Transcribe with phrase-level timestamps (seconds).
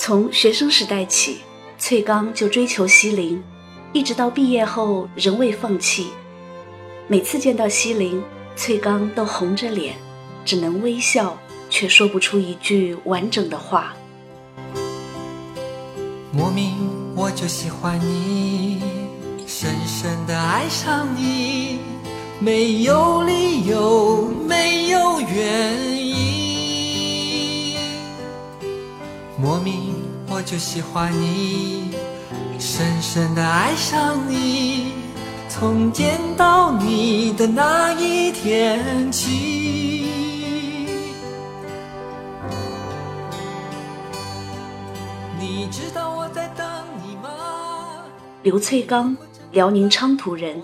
[0.00, 1.38] 从学生时代起，
[1.76, 3.42] 翠刚就追求西林，
[3.92, 6.06] 一直到毕业后仍未放弃。
[7.08, 8.22] 每次见到西林，
[8.54, 9.96] 翠刚都红着脸，
[10.44, 11.36] 只能微笑，
[11.68, 13.92] 却说不出一句完整的话。
[16.32, 16.76] 莫名
[17.16, 18.80] 我就喜欢你，
[19.48, 21.80] 深深的爱上你，
[22.38, 26.28] 没有理由，没有原因。
[29.40, 29.94] 莫名
[30.38, 31.90] 我就喜欢你，
[32.60, 34.92] 深深的爱上你，
[35.48, 40.06] 从见到你的那一天起。
[45.40, 46.64] 你知道我在等
[47.04, 48.04] 你吗？
[48.44, 49.16] 刘翠刚，
[49.50, 50.62] 辽宁昌图人。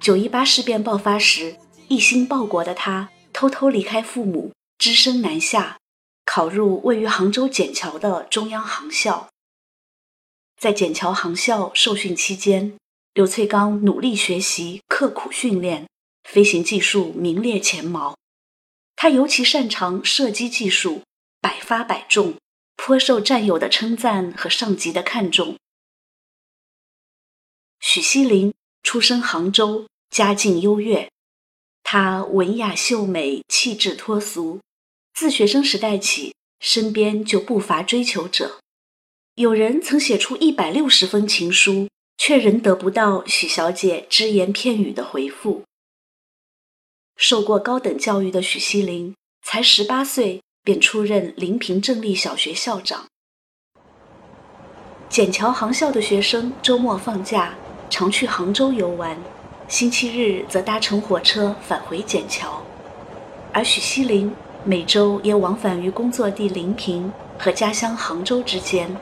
[0.00, 1.54] 九一八事变爆发时，
[1.86, 5.76] 一心报国的他偷偷离开父母，只身南下。
[6.26, 9.30] 考入位于杭州笕桥的中央航校，
[10.60, 12.76] 在笕桥航校受训期间，
[13.14, 15.88] 刘翠刚努力学习，刻苦训练，
[16.24, 18.18] 飞行技术名列前茅。
[18.96, 21.02] 他尤其擅长射击技术，
[21.40, 22.34] 百发百中，
[22.76, 25.56] 颇受战友的称赞和上级的看重。
[27.80, 31.10] 许西林出生杭州，家境优越，
[31.82, 34.60] 她文雅秀美，气质脱俗。
[35.16, 38.58] 自学生时代起，身边就不乏追求者。
[39.36, 45.62] 有人曾写出一百六十封情书，却仍得不到许小姐只言片语的回复。
[47.16, 53.06] 受过高等教育的许西林，才十八岁便出任临平正立小学校长。
[55.08, 57.54] 笕桥航校的学生周末放假
[57.88, 59.18] 常去杭州游玩，
[59.66, 62.62] 星期日则搭乘火车返回笕桥，
[63.54, 64.30] 而许西林。
[64.68, 69.00] 每周也往返于工作地临平和家乡杭州之间。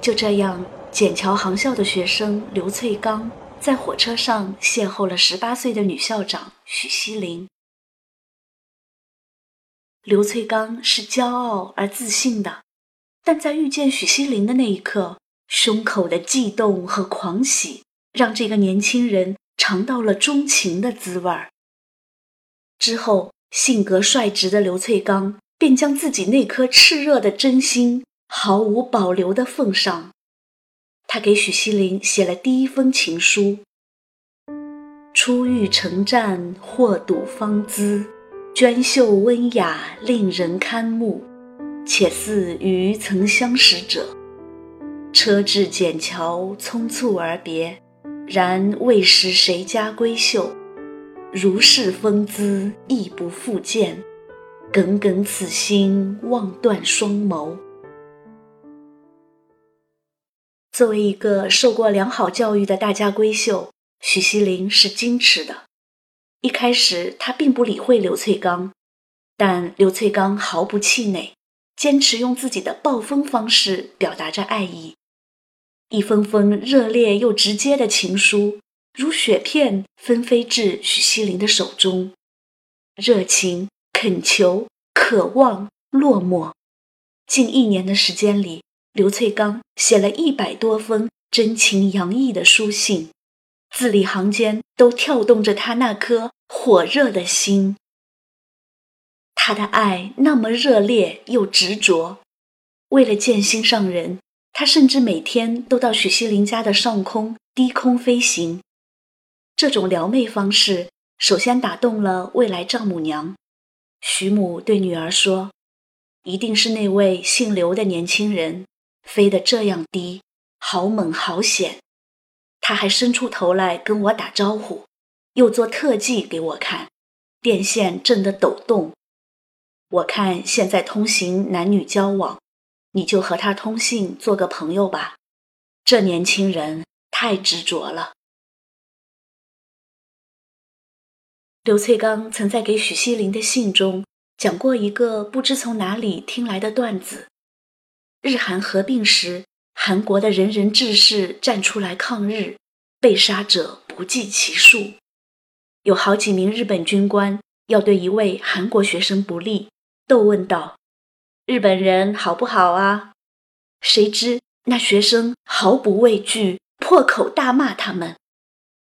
[0.00, 7.48] 就这样，笕桥航校的学生刘翠刚在火车上邂逅了十八岁的女校长许西林。
[10.02, 12.64] 刘翠刚是骄傲而自信的，
[13.22, 21.52] 但在遇见许西林的那一刻，胸口的悸动和狂喜让这个年轻人尝到了钟情的滋味儿。
[22.80, 23.30] 之后。
[23.50, 30.10] 性格率直的刘翠刚便将自己那颗炽热的真心毫无保留的奉上。
[31.06, 33.58] 他给许西林写了第一封情书
[35.14, 38.04] ：“初遇城战，或睹芳姿，
[38.54, 41.24] 娟秀温雅，令人堪目，
[41.86, 44.14] 且似与曾相识者。
[45.10, 47.78] 车至笕桥，匆促而别，
[48.26, 50.54] 然未识谁家闺秀。”
[51.30, 54.02] 如是风姿，亦不复见。
[54.72, 57.54] 耿耿此心，望断双眸。
[60.72, 65.64] 作为一个受过良好教育的大家闺秀，许西林是矜持的。
[66.40, 68.72] 一开始，她并不理会刘翠刚，
[69.36, 71.34] 但刘翠刚毫不气馁，
[71.76, 74.94] 坚持用自己的暴风方式表达着爱意。
[75.90, 78.58] 一封封热烈又直接的情书。
[78.94, 82.12] 如雪片纷飞至许西林的手中，
[82.96, 86.52] 热情、恳求、渴望、落寞。
[87.26, 88.62] 近一年的时间里，
[88.92, 93.10] 刘翠刚写了一百多封真情洋溢的书信，
[93.70, 97.76] 字里行间都跳动着他那颗火热的心。
[99.34, 102.18] 他的爱那么热烈又执着，
[102.88, 104.18] 为了见心上人，
[104.52, 108.60] 他甚至每天都到许西林家的上空低空飞行。
[109.58, 110.88] 这种撩妹方式，
[111.18, 113.34] 首先打动了未来丈母娘。
[114.00, 115.50] 徐母对女儿说
[116.22, 118.64] ：“一定是那位姓刘的年轻人
[119.02, 120.22] 飞得这样低，
[120.60, 121.80] 好猛好险。
[122.60, 124.84] 他还伸出头来跟我打招呼，
[125.32, 126.88] 又做特技给我看，
[127.40, 128.92] 电线震得抖动。
[129.90, 132.38] 我看现在通行男女交往，
[132.92, 135.16] 你就和他通信做个朋友吧。
[135.84, 138.12] 这年轻人太执着了。”
[141.68, 144.02] 刘翠刚曾在给许西林的信中
[144.38, 147.28] 讲过一个不知从哪里听来的段子：
[148.22, 149.44] 日韩合并时，
[149.74, 152.56] 韩国的仁人志士站出来抗日，
[152.98, 154.94] 被杀者不计其数。
[155.82, 159.68] 有好几名日本军官要对一位韩国学生不利，
[160.06, 160.78] 逗问道
[161.44, 163.12] ：“日本人好不好啊？”
[163.82, 168.16] 谁知那学生毫不畏惧，破口大骂他们。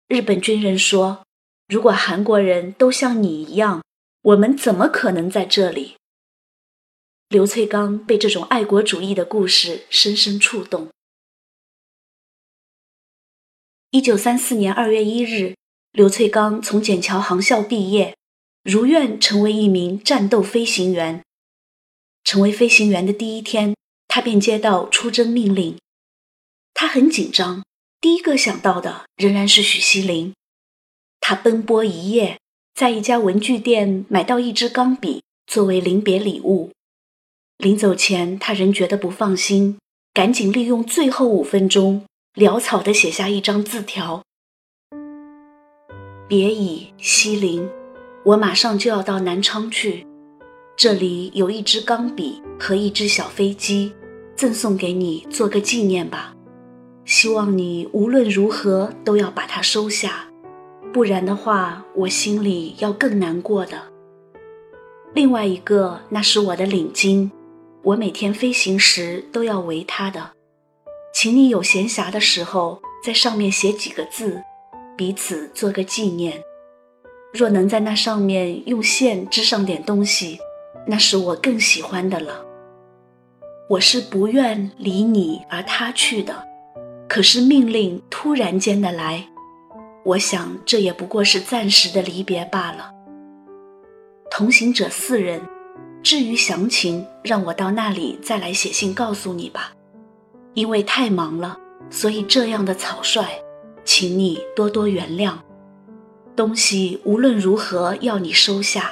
[0.09, 1.23] 日本军人说。
[1.73, 3.83] 如果韩国人都像你一样，
[4.21, 5.97] 我们怎么可能在这里？
[7.31, 10.91] 刘翠刚被这种爱国主义的故事深深触动。
[13.89, 15.57] 一九三四年二月一日，
[15.93, 18.15] 刘翠刚从笕桥航校毕业，
[18.63, 21.25] 如愿成为一名战斗飞行员。
[22.23, 23.75] 成为飞行员的第一天，
[24.07, 25.79] 他便接到出征命令。
[26.75, 27.65] 他很紧张，
[27.99, 30.35] 第一个想到的仍然是许锡林。
[31.33, 32.39] 他奔波一夜，
[32.75, 36.73] 在一家文具店买到一支钢笔，作为临别礼物。
[37.57, 39.79] 临走前，他仍觉得不放心，
[40.13, 44.23] 赶紧利用最后五分钟，潦草地写下一张字条
[46.29, 47.67] ：“别已，西林，
[48.27, 50.07] 我马上就要到南昌去，
[50.77, 53.95] 这里有一支钢笔和一只小飞机，
[54.37, 56.37] 赠送给你做个纪念吧。
[57.07, 60.29] 希望你无论如何都要把它收下，
[60.93, 63.81] 不然的话，我心里要更难过的。
[65.15, 67.31] 另外一个，那是我的领巾。”
[67.85, 70.31] 我每天飞行时都要围它的，
[71.13, 74.41] 请你有闲暇的时候在上面写几个字，
[74.97, 76.41] 彼此做个纪念。
[77.33, 80.39] 若能在那上面用线织上点东西，
[80.87, 82.47] 那是我更喜欢的了。
[83.69, 86.47] 我是不愿离你而他去的，
[87.09, 89.27] 可是命令突然间的来，
[90.05, 92.91] 我想这也不过是暂时的离别罢了。
[94.31, 95.41] 同行者四人。
[96.03, 99.73] 至于详情，让我到那里再来写信告诉你吧。
[100.55, 101.57] 因为太忙了，
[101.91, 103.25] 所以这样的草率，
[103.85, 105.35] 请你多多原谅。
[106.35, 108.91] 东西无论如何要你收下，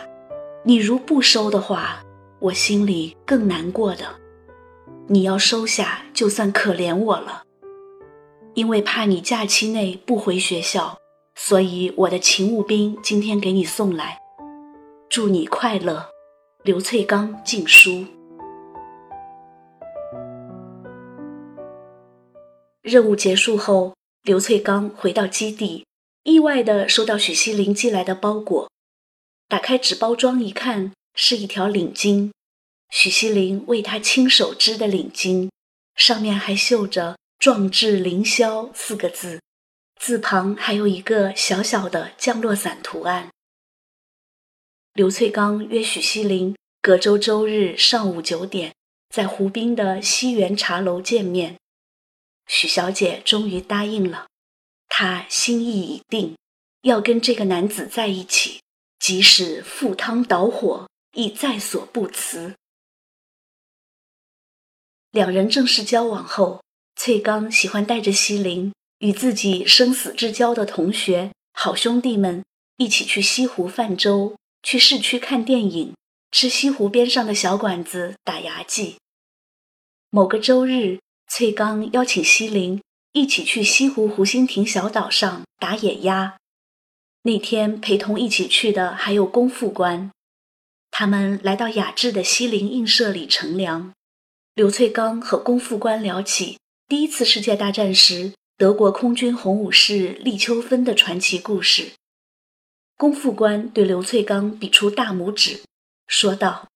[0.63, 2.01] 你如不收的话，
[2.39, 4.05] 我心里更难过的。
[5.09, 7.43] 你要收下，就算可怜我了。
[8.55, 10.99] 因为怕你假期内不回学校，
[11.35, 14.19] 所以我的勤务兵今天给你送来。
[15.09, 16.09] 祝你快乐。
[16.63, 18.05] 刘翠刚禁书。
[22.83, 25.87] 任务结束后，刘翠刚回到基地，
[26.25, 28.69] 意外地收到许西林寄来的包裹。
[29.49, 32.31] 打开纸包装一看，是一条领巾，
[32.91, 35.49] 许西林为他亲手织的领巾，
[35.95, 39.41] 上面还绣着“壮志凌霄”四个字，
[39.99, 43.31] 字旁还有一个小小的降落伞图案。
[44.93, 48.75] 刘翠刚约许西林隔周周日上午九点
[49.09, 51.57] 在湖滨的西园茶楼见面。
[52.47, 54.27] 许小姐终于答应了，
[54.91, 56.37] 她心意已定，
[56.83, 58.61] 要跟这个男子在一起，
[58.99, 62.55] 即使赴汤蹈火亦在所不辞。
[65.11, 66.63] 两人正式交往后，
[67.03, 72.45] 翠刚喜欢带着西林与自己生死之交的同学、好兄弟们
[72.77, 74.37] 一起去西湖泛舟。
[74.63, 75.95] 去市区看电影，
[76.31, 78.97] 吃西湖边上的小馆子打牙祭。
[80.11, 82.83] 某个周日，翠刚邀请西林
[83.13, 86.37] 一起去西湖湖心亭小岛上打野鸭。
[87.23, 90.11] 那天陪同一起去的还有龚副官。
[90.91, 93.95] 他们来到雅致的西林映社里乘凉。
[94.55, 96.59] 刘翠刚和龚副官聊起
[96.91, 101.93] 第一次世界大战时德国空军红武士立秋芬的传奇故事。
[102.97, 105.63] 龚副官对刘翠刚比出大拇指，
[106.09, 106.67] 说道：“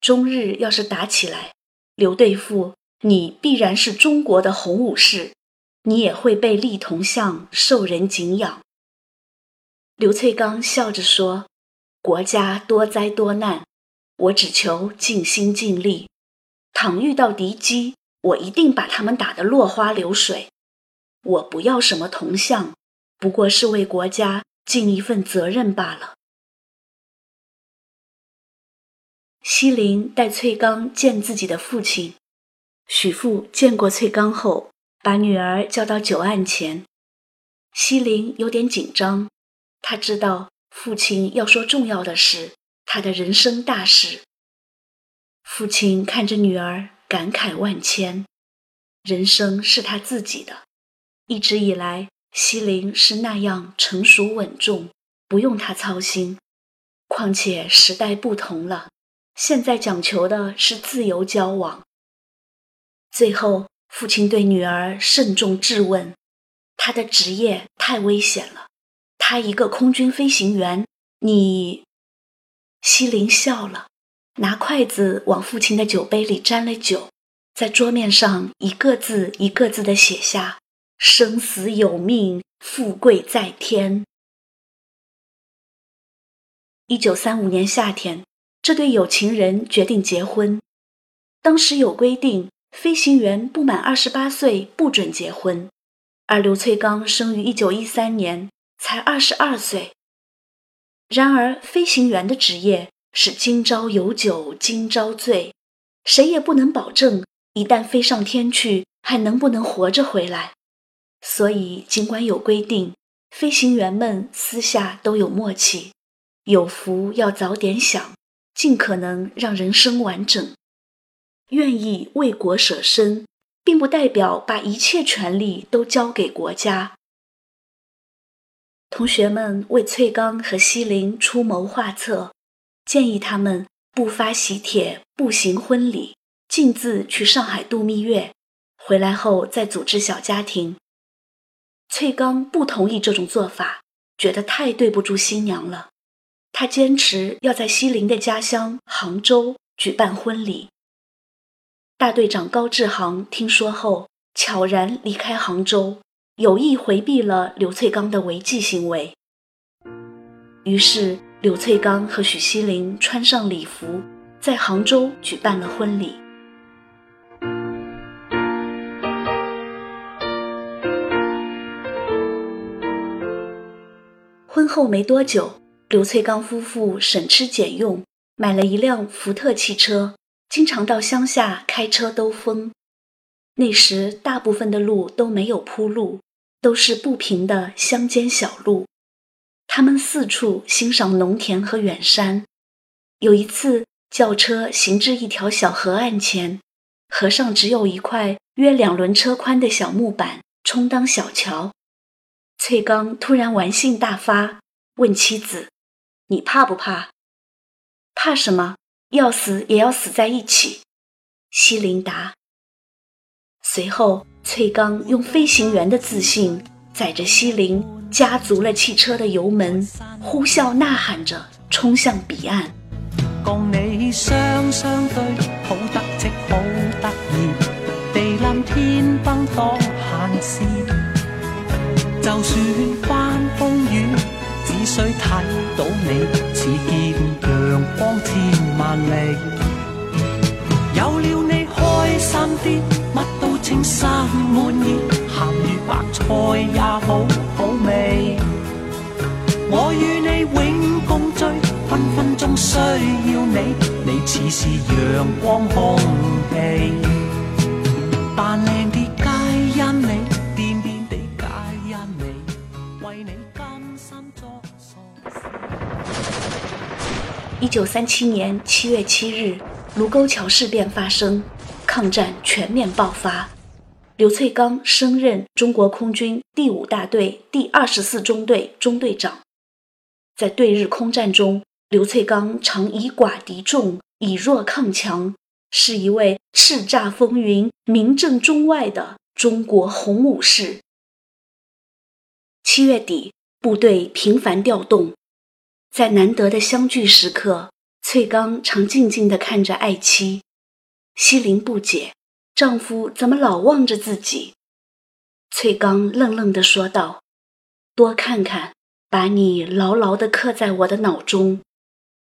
[0.00, 1.52] 中日要是打起来，
[1.96, 5.34] 刘对副，你必然是中国的红武士，
[5.82, 8.62] 你也会被立铜像，受人敬仰。”
[9.96, 11.44] 刘翠刚笑着说
[12.00, 13.66] ：“国家多灾多难，
[14.16, 16.08] 我只求尽心尽力。
[16.72, 20.48] 倘遇到敌机，我一定把他们打得落花流水。
[21.22, 22.74] 我不要什么铜像，
[23.18, 26.14] 不过是为国家。”尽一份责任罢了。
[29.42, 32.14] 西林带翠刚见自己的父亲，
[32.86, 34.70] 许父见过翠刚后，
[35.02, 36.84] 把女儿叫到酒案前。
[37.74, 39.28] 西林有点紧张，
[39.80, 42.52] 他知道父亲要说重要的事，
[42.86, 44.22] 他的人生大事。
[45.42, 48.24] 父亲看着女儿，感慨万千。
[49.02, 50.62] 人生是他自己的，
[51.26, 52.08] 一直以来。
[52.32, 54.88] 西林是那样成熟稳重，
[55.28, 56.38] 不用他操心。
[57.06, 58.88] 况且时代不同了，
[59.34, 61.82] 现在讲求的是自由交往。
[63.10, 66.14] 最后，父亲对女儿慎重质问
[66.78, 68.68] ：“他的职业太危险了，
[69.18, 70.86] 他一个空军飞行员，
[71.18, 71.84] 你……”
[72.80, 73.88] 西林笑了，
[74.36, 77.08] 拿筷子往父亲的酒杯里沾了酒，
[77.54, 80.58] 在桌面上一个字一个字的写下。
[80.98, 84.04] 生死有命，富贵在天。
[86.86, 88.24] 一九三五年夏天，
[88.62, 90.60] 这对有情人决定结婚。
[91.40, 95.68] 当时有规定，飞行员不满二十八岁不准结婚，
[96.26, 98.48] 而刘翠刚生于一九一三年，
[98.78, 99.90] 才二十二岁。
[101.08, 105.54] 然而，飞行员的职业是今朝有酒今朝醉，
[106.04, 110.54] 谁也不能保证一旦飞上天去还能不能活着回来。
[111.20, 112.94] 所以，尽管有规定，
[113.30, 115.92] 飞行员们私下都有默契，
[116.44, 118.14] 有福要早点享，
[118.54, 120.54] 尽可能让人生完整。
[121.50, 123.26] 愿意为国舍身，
[123.62, 126.94] 并不代表把一切权利都交给国家。
[128.88, 132.32] 同学们为翠刚和西林出谋划策，
[132.84, 136.16] 建议他们不发喜帖，不行婚礼，
[136.48, 138.32] 径自去上海度蜜月，
[138.76, 140.76] 回来后再组织小家庭。
[141.88, 143.82] 翠刚不同意这种做法，
[144.16, 145.90] 觉得太对不住新娘了。
[146.52, 150.68] 他坚持要在西林的家乡杭州举办婚礼。
[151.96, 155.98] 大队长高志航听说后，悄然离开杭州，
[156.36, 159.14] 有意回避了刘翠刚的违纪行为。
[160.64, 164.00] 于是，刘翠刚和许西林穿上礼服，
[164.40, 166.14] 在杭州举办了婚礼。
[174.46, 178.04] 婚后没多久，刘翠刚夫妇省吃俭用，
[178.36, 180.14] 买了一辆福特汽车。
[180.48, 182.70] 经常到乡下开车兜风，
[183.56, 186.20] 那时大部分的路都没有铺路，
[186.60, 188.86] 都是不平的乡间小路。
[189.74, 192.44] 他们四处欣赏农田和远山。
[193.20, 196.60] 有一次，轿车行至一条小河岸前，
[197.08, 201.72] 河上只有一块约两轮车宽的小木板充当小桥。
[202.58, 204.60] 翠刚突然玩性大发，
[204.96, 205.70] 问妻子
[206.28, 207.08] ：“你怕不怕？
[208.14, 208.76] 怕什么？”
[209.08, 210.82] 要死也要死在一起，
[211.50, 212.34] 西林达。
[213.62, 216.62] 随后，崔刚用飞行员的自信
[216.94, 219.86] 载着西林，加足了汽车的油门，
[220.20, 222.64] 呼啸呐喊着冲向彼岸。
[223.42, 224.36] 共你双
[224.70, 225.16] 双对，
[225.64, 226.58] 好得戚好
[227.00, 227.48] 得意，
[228.12, 230.60] 地冧天崩当闲事。
[232.22, 232.64] 就算
[233.02, 234.06] 翻风雨，
[234.66, 235.42] 只需睇
[235.76, 238.32] 到你，似见阳光千。
[238.78, 239.36] 万里，
[240.94, 242.80] 有了你开心啲，
[243.14, 246.22] 乜都称心满意，咸鱼白菜
[246.74, 248.36] 也好好味。
[249.70, 251.44] 我与你永共聚，
[251.88, 253.74] 分分钟需要你，
[254.04, 255.96] 你似是阳光空
[256.50, 256.92] 气。
[258.36, 259.24] 扮靓啲皆
[259.78, 260.08] 因你，
[260.56, 261.44] 癫癫地皆
[261.88, 262.20] 因你，
[263.04, 263.64] 为你甘
[263.96, 264.96] 心作傻
[265.30, 265.40] 事。
[267.60, 269.58] 一九三七年七月七日，
[269.96, 271.42] 卢沟桥事变发生，
[271.86, 273.48] 抗战全面爆发。
[274.22, 279.40] 刘翠刚升任中国空军第五大队第二十四中队中队长。
[280.36, 285.34] 在对日空战中，刘翠刚常以寡敌众，以弱抗强，
[285.72, 290.78] 是一位叱咤风云、名震中外的中国红武士。
[292.62, 295.12] 七月底，部队频繁调动。
[295.90, 300.42] 在难得的相聚时刻，翠刚常静静地看着爱妻，
[301.16, 302.12] 西林不解，
[302.54, 304.54] 丈夫怎么老望着自己？
[305.50, 307.22] 翠刚愣愣地说道
[307.94, 308.74] ：“多看看，
[309.08, 311.60] 把你牢牢地刻在我的脑中。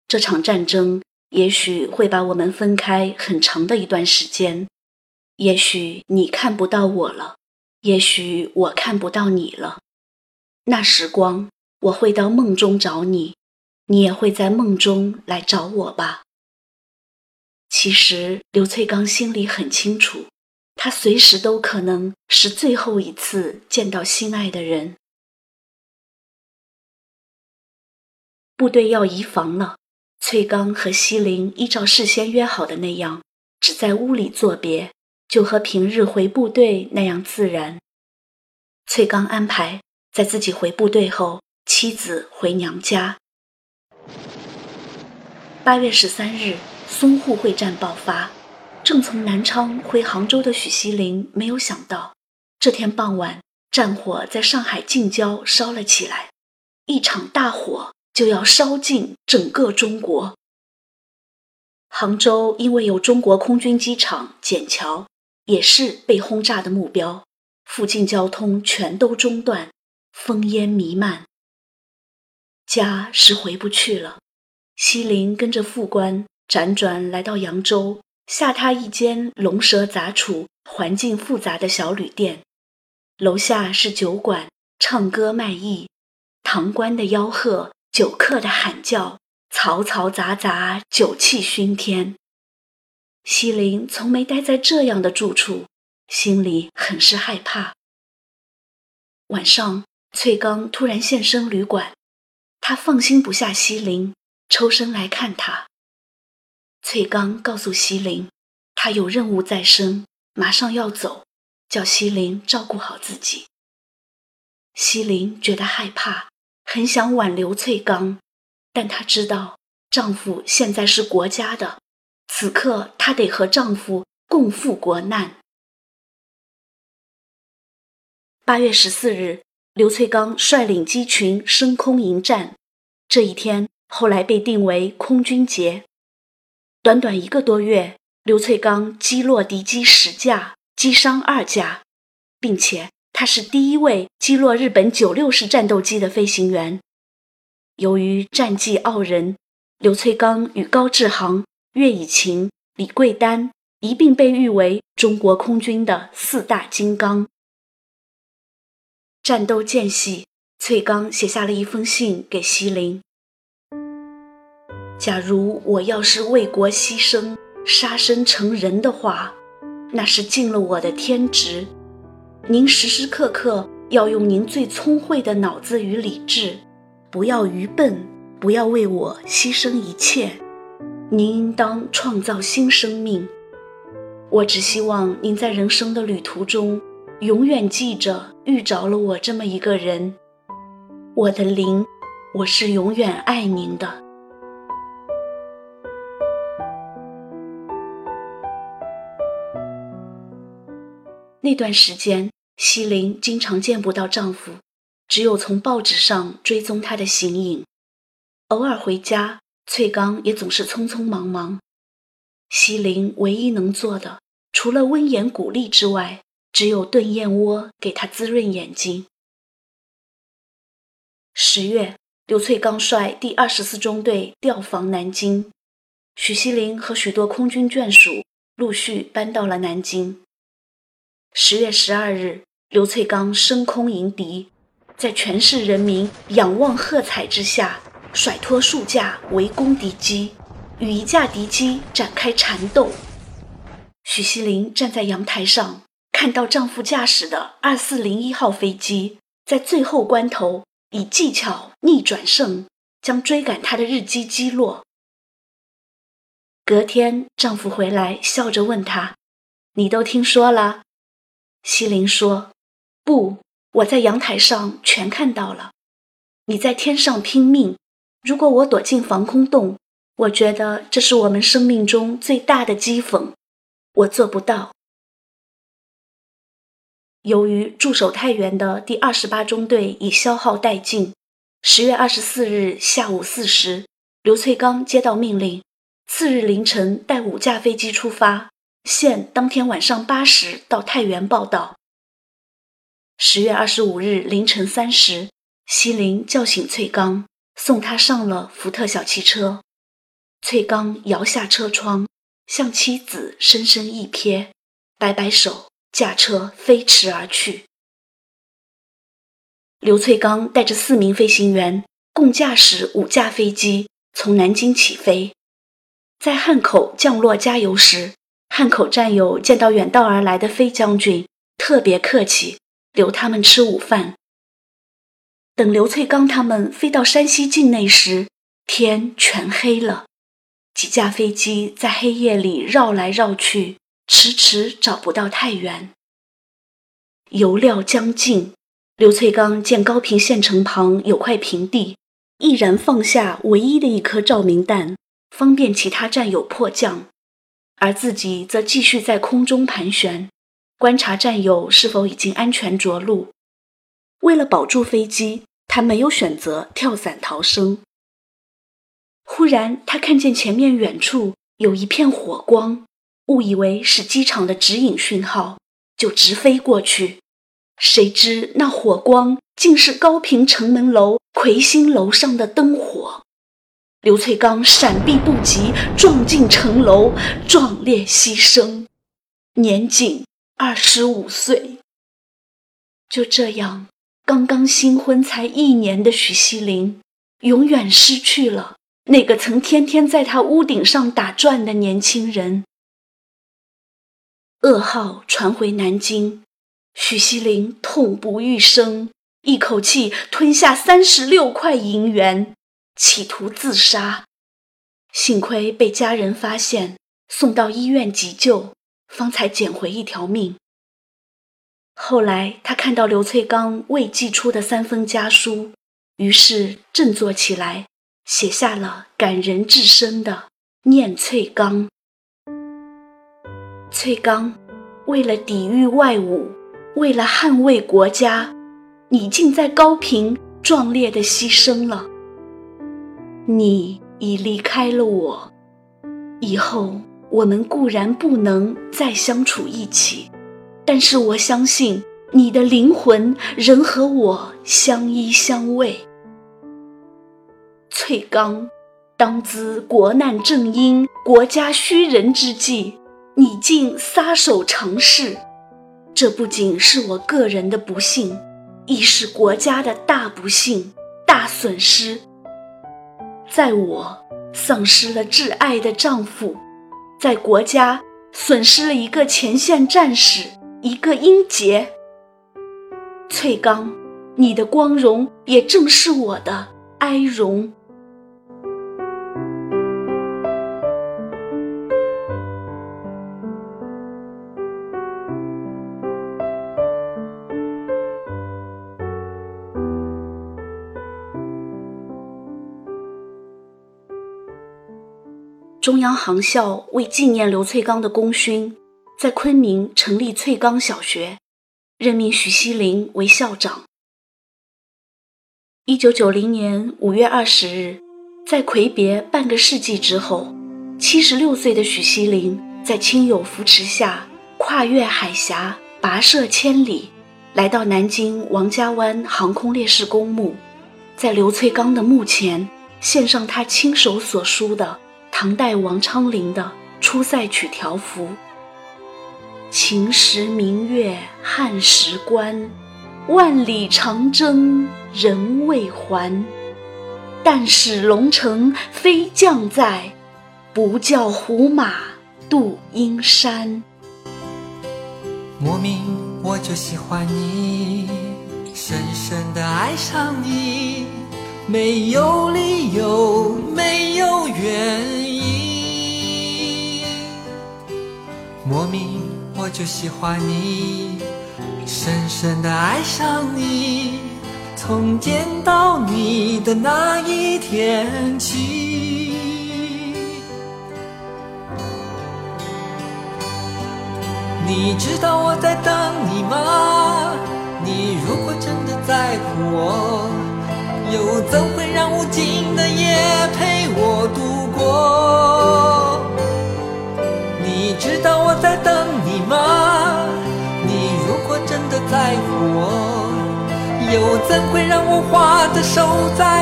[0.08, 4.68] 这场战争也许会把我们分开很长的一段时间，
[5.38, 7.36] 也许你看不到我了，
[7.82, 9.80] 也许我看不到你了。
[10.66, 13.36] 那时光，我会到梦中找你。”
[13.90, 16.24] 你也会在梦中来找我吧。
[17.80, 20.26] 其实刘翠刚心里很清楚，
[20.74, 24.96] 他随时都可能是最后一次见到心爱的人。
[28.56, 29.78] 部队要移防了，
[30.20, 33.22] 翠刚和西林依照事先约好的那样，
[33.60, 34.92] 只在屋里作别，
[35.28, 37.80] 就和平日回部队那样自然。
[38.88, 43.20] 翠刚安排在自己回部队后，妻子回娘家。
[45.64, 46.58] 八月十三日，
[46.90, 48.32] 淞沪会战爆发。
[48.84, 52.16] 正从南昌回杭州的许锡林没有想到，
[52.58, 56.30] 这天傍晚，战火在上海近郊烧了起来，
[56.86, 60.38] 一场大火就要烧尽整个中国。
[61.90, 65.08] 杭州因为有中国空军机场、笕桥，
[65.46, 67.26] 也是被轰炸的目标，
[67.66, 69.70] 附近交通全都中断，
[70.16, 71.26] 烽烟弥漫。
[72.66, 74.20] 家是回不去了。
[74.76, 82.42] 西林跟着副官辗转来到扬州，下榻一间龙蛇杂处、环境复杂的小旅店，
[83.18, 84.50] 楼下是酒馆，
[84.80, 85.90] 唱歌卖艺，
[86.44, 89.20] 堂倌的吆喝，酒客的喊叫，
[89.52, 92.16] 嘈嘈杂杂，酒气熏天。
[93.26, 95.66] 西林从没待在这样的住处，
[96.08, 97.74] 心里很是害怕。
[99.28, 101.92] 晚上，翠刚突然现身旅馆，
[102.62, 104.14] 他放心不下西林，
[104.48, 105.68] 抽身来看他。
[106.82, 108.30] 翠刚告诉西林，
[108.76, 111.26] 他有任务在身，马上要走，
[111.68, 113.48] 叫西林照顾好自己。
[114.74, 116.30] 西林觉得害怕，
[116.64, 118.20] 很想挽留翠刚，
[118.72, 119.58] 但她知道
[119.90, 121.82] 丈夫现在是国家的，
[122.28, 125.38] 此刻她得和丈夫共赴国难。
[128.46, 129.42] 八月十四日，
[129.74, 132.56] 刘翠刚率领机群升空迎战。
[133.10, 135.84] 这一天后来被定为空军节。
[136.88, 141.82] 短短一个多月，刘翠刚击落敌机十架，击伤二架，
[142.40, 146.80] 并且他是第一位击落日本九六式战斗机的飞行员。
[147.76, 149.36] 由于战绩傲人，
[149.80, 153.52] 刘翠刚与高志航、岳以勤、李桂丹
[153.82, 157.28] 一并被誉为中国空军的四大金刚。
[159.22, 160.26] 战斗间隙，
[160.58, 163.02] 翠刚写下了一封信给西林。
[164.98, 169.32] 假如我要是为国牺牲、杀身成仁的话，
[169.92, 171.66] 那是尽了我的天职。
[172.48, 176.58] 您时时刻刻要用您最聪慧的脑子与理智，
[177.12, 178.04] 不要愚笨，
[178.40, 180.32] 不要为我牺牲一切。
[181.10, 183.28] 您应当创造新生命。
[184.30, 186.82] 我只希望您在人生的旅途中。
[187.20, 190.14] 永远记着，遇着了我这么一个人，
[191.16, 191.84] 我的灵，
[192.34, 194.07] 我是永远爱您的。
[201.48, 204.58] 那段时间，西林经常见不到丈夫，
[205.08, 207.64] 只有从报纸上追踪他的形影。
[208.50, 211.62] 偶尔回家，翠刚也总是匆匆忙忙。
[212.50, 214.20] 西林唯一能做的，
[214.52, 219.06] 除了温言鼓励之外，只有炖燕窝给他滋润眼睛。
[221.34, 225.50] 十月，刘翠刚率第二十四中队调防南京，
[226.18, 228.26] 许西林和许多空军眷属
[228.58, 230.22] 陆续搬到了南京。
[231.40, 234.50] 十月十二日，刘翠刚升空迎敌，
[234.98, 237.80] 在全市人民仰望喝彩之下，
[238.12, 240.32] 甩脱数架围攻敌机，
[240.80, 242.92] 与一架敌机展开缠斗。
[244.04, 245.84] 许锡林站在阳台上。
[246.12, 252.66] 看到丈夫驾驶的二四零一号飞机在最后关头以技巧逆转胜，
[253.04, 254.84] 将追赶他的日机击落。
[256.66, 259.16] 隔天，丈夫回来，笑着问她
[259.78, 260.82] ：“你都听说了？”
[261.68, 262.52] 西林说
[263.04, 263.40] ：“不，
[263.74, 265.72] 我在阳台上全看到了。
[266.46, 267.78] 你在天上拼命，
[268.22, 269.78] 如果我躲进防空洞，
[270.16, 273.34] 我觉得这是我们生命中最大的讥讽。
[273.96, 274.72] 我做不到。”
[277.24, 281.14] 由于驻守太原的第二十八中队已消耗殆尽，
[281.62, 283.86] 十月二十四日下午四时，
[284.24, 285.62] 刘翠刚接到命令，
[286.08, 288.50] 次日凌晨带五架飞机出发，
[288.88, 291.78] 现当天晚上八时到太原报道。
[293.18, 295.30] 十月二十五日凌晨三时，
[295.66, 299.62] 西林叫醒翠刚，送他上了福特小汽车。
[300.42, 302.08] 翠刚摇下车窗，
[302.46, 304.48] 向妻子深深一瞥，
[304.98, 305.68] 摆摆手。
[305.90, 307.64] 驾车飞驰而去。
[309.80, 315.34] 刘翠刚带着四名飞行员，共驾驶五架飞机从南京起飞。
[316.20, 318.14] 在汉口降落加油时，
[318.58, 321.28] 汉口战友见到远道而来的飞将军，
[321.60, 322.58] 特别客气，
[322.92, 324.16] 留他们吃午饭。
[325.54, 328.28] 等刘翠刚他们飞到山西境内时，
[328.66, 330.08] 天全黑了，
[330.74, 333.78] 几架飞机在黑夜里绕来绕去。
[334.08, 335.92] 迟迟找不到太原。
[337.30, 338.54] 油料将尽，
[338.96, 341.96] 刘翠刚见高平县城旁有块平地，
[342.40, 344.96] 毅然放下唯一的一颗照明弹，
[345.30, 347.06] 方便其他战友迫降，
[347.78, 350.30] 而自己则继续在空中盘旋，
[350.78, 353.30] 观察战友是否已经安全着陆。
[354.22, 357.80] 为了保住飞机，他没有选择跳伞逃生。
[359.24, 362.84] 忽然，他看见前面远处有一片火光。
[363.28, 365.58] 误以为是机场的指引讯号，
[365.98, 367.20] 就直飞过去。
[367.78, 373.24] 谁知那火光竟是高平城门楼魁星楼上的灯火。
[374.02, 377.14] 刘翠刚闪避不及，撞进城楼，
[377.48, 378.86] 壮烈牺牲，
[379.56, 380.24] 年仅
[380.56, 381.80] 二十五岁。
[383.10, 383.88] 就这样，
[384.26, 387.02] 刚刚新婚才一年的许西林，
[387.42, 392.64] 永远失去了那个曾天天在他屋顶上打转的年轻人。
[394.62, 396.44] 噩耗传回南京，
[396.94, 399.10] 许西林痛不欲生，
[399.42, 402.54] 一口气吞下三十六块银元，
[402.98, 404.26] 企图自杀。
[405.14, 406.98] 幸亏被家人发现，
[407.30, 408.74] 送到医院急救，
[409.08, 410.58] 方才捡回一条命。
[411.96, 415.72] 后来，他看到刘翠刚未寄出的三封家书，
[416.18, 417.88] 于是振作起来，
[418.26, 420.50] 写下了感人至深的
[420.90, 421.86] 《念翠刚》。
[423.90, 424.54] 翠刚，
[425.08, 426.52] 为了抵御外侮，
[426.96, 428.54] 为了捍卫国家，
[429.10, 432.06] 你竟在高平壮烈的牺牲了。
[433.50, 435.50] 你已离开了我，
[436.42, 440.30] 以后我们固然不能再相处一起。
[440.84, 445.96] 但是我相信你的灵魂仍和我相依相偎。
[447.90, 448.70] 翠刚，
[449.16, 452.96] 当兹国难正因、国家需人之际，
[453.36, 455.38] 你竟撒手成事，
[456.14, 458.38] 这不仅是我个人的不幸，
[458.86, 460.94] 亦是国家的大不幸、
[461.26, 462.20] 大损失。
[463.50, 464.18] 在我
[464.54, 466.56] 丧失了挚爱的丈夫，
[467.20, 470.50] 在国家损失了一个前线战士。
[470.82, 471.90] 一个英杰，
[473.30, 473.92] 翠刚，
[474.36, 476.68] 你的光荣也正是我的
[477.00, 477.74] 哀荣。
[495.88, 498.76] 中央航校为纪念刘翠刚的功勋。
[499.18, 501.38] 在昆明成立翠刚小学，
[501.98, 503.84] 任命许锡林为校长。
[505.86, 508.02] 一九九零年五月二十日，
[508.46, 510.54] 在魁别半个世纪之后，
[511.00, 517.10] 七十六岁的许锡林在亲友扶持下，跨越海峡，跋涉千里，
[517.54, 520.54] 来到南京王家湾航空烈士公墓，
[521.16, 522.68] 在刘翠刚的墓前
[523.00, 525.00] 献上他亲手所书的
[525.40, 526.64] 唐代王昌龄的
[527.00, 528.28] 《出塞曲》条幅。
[529.70, 532.68] 秦时明月汉时关，
[533.28, 536.44] 万里长征人未还。
[537.44, 540.12] 但使龙城飞将在，
[540.74, 541.94] 不教胡马
[542.50, 543.84] 度阴山。
[545.60, 546.02] 莫名
[546.42, 548.10] 我就喜欢你，
[548.74, 551.06] 深深的爱上你，
[551.68, 555.27] 没有理由，没有原因。
[558.68, 559.22] 莫名。
[559.60, 561.18] 我就喜欢你，
[561.88, 564.20] 深深的爱上你，
[564.76, 569.36] 从见到你的那一天起。
[574.68, 575.94] 你知道我在等
[576.30, 577.34] 你吗？
[577.84, 580.30] 你如果真的在乎我，
[581.12, 583.18] 又怎会让无尽的夜
[583.58, 586.27] 陪我度过？
[587.98, 588.94] 你知道我在等
[589.26, 589.38] 你。
[589.48, 590.28] 吗？
[590.86, 590.92] 你
[591.26, 592.80] 如果真的在乎我，
[594.14, 595.98] 又怎会让我花的手
[596.38, 596.57] 在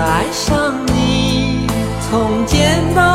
[0.00, 1.66] 爱上你，
[2.08, 3.09] 从见到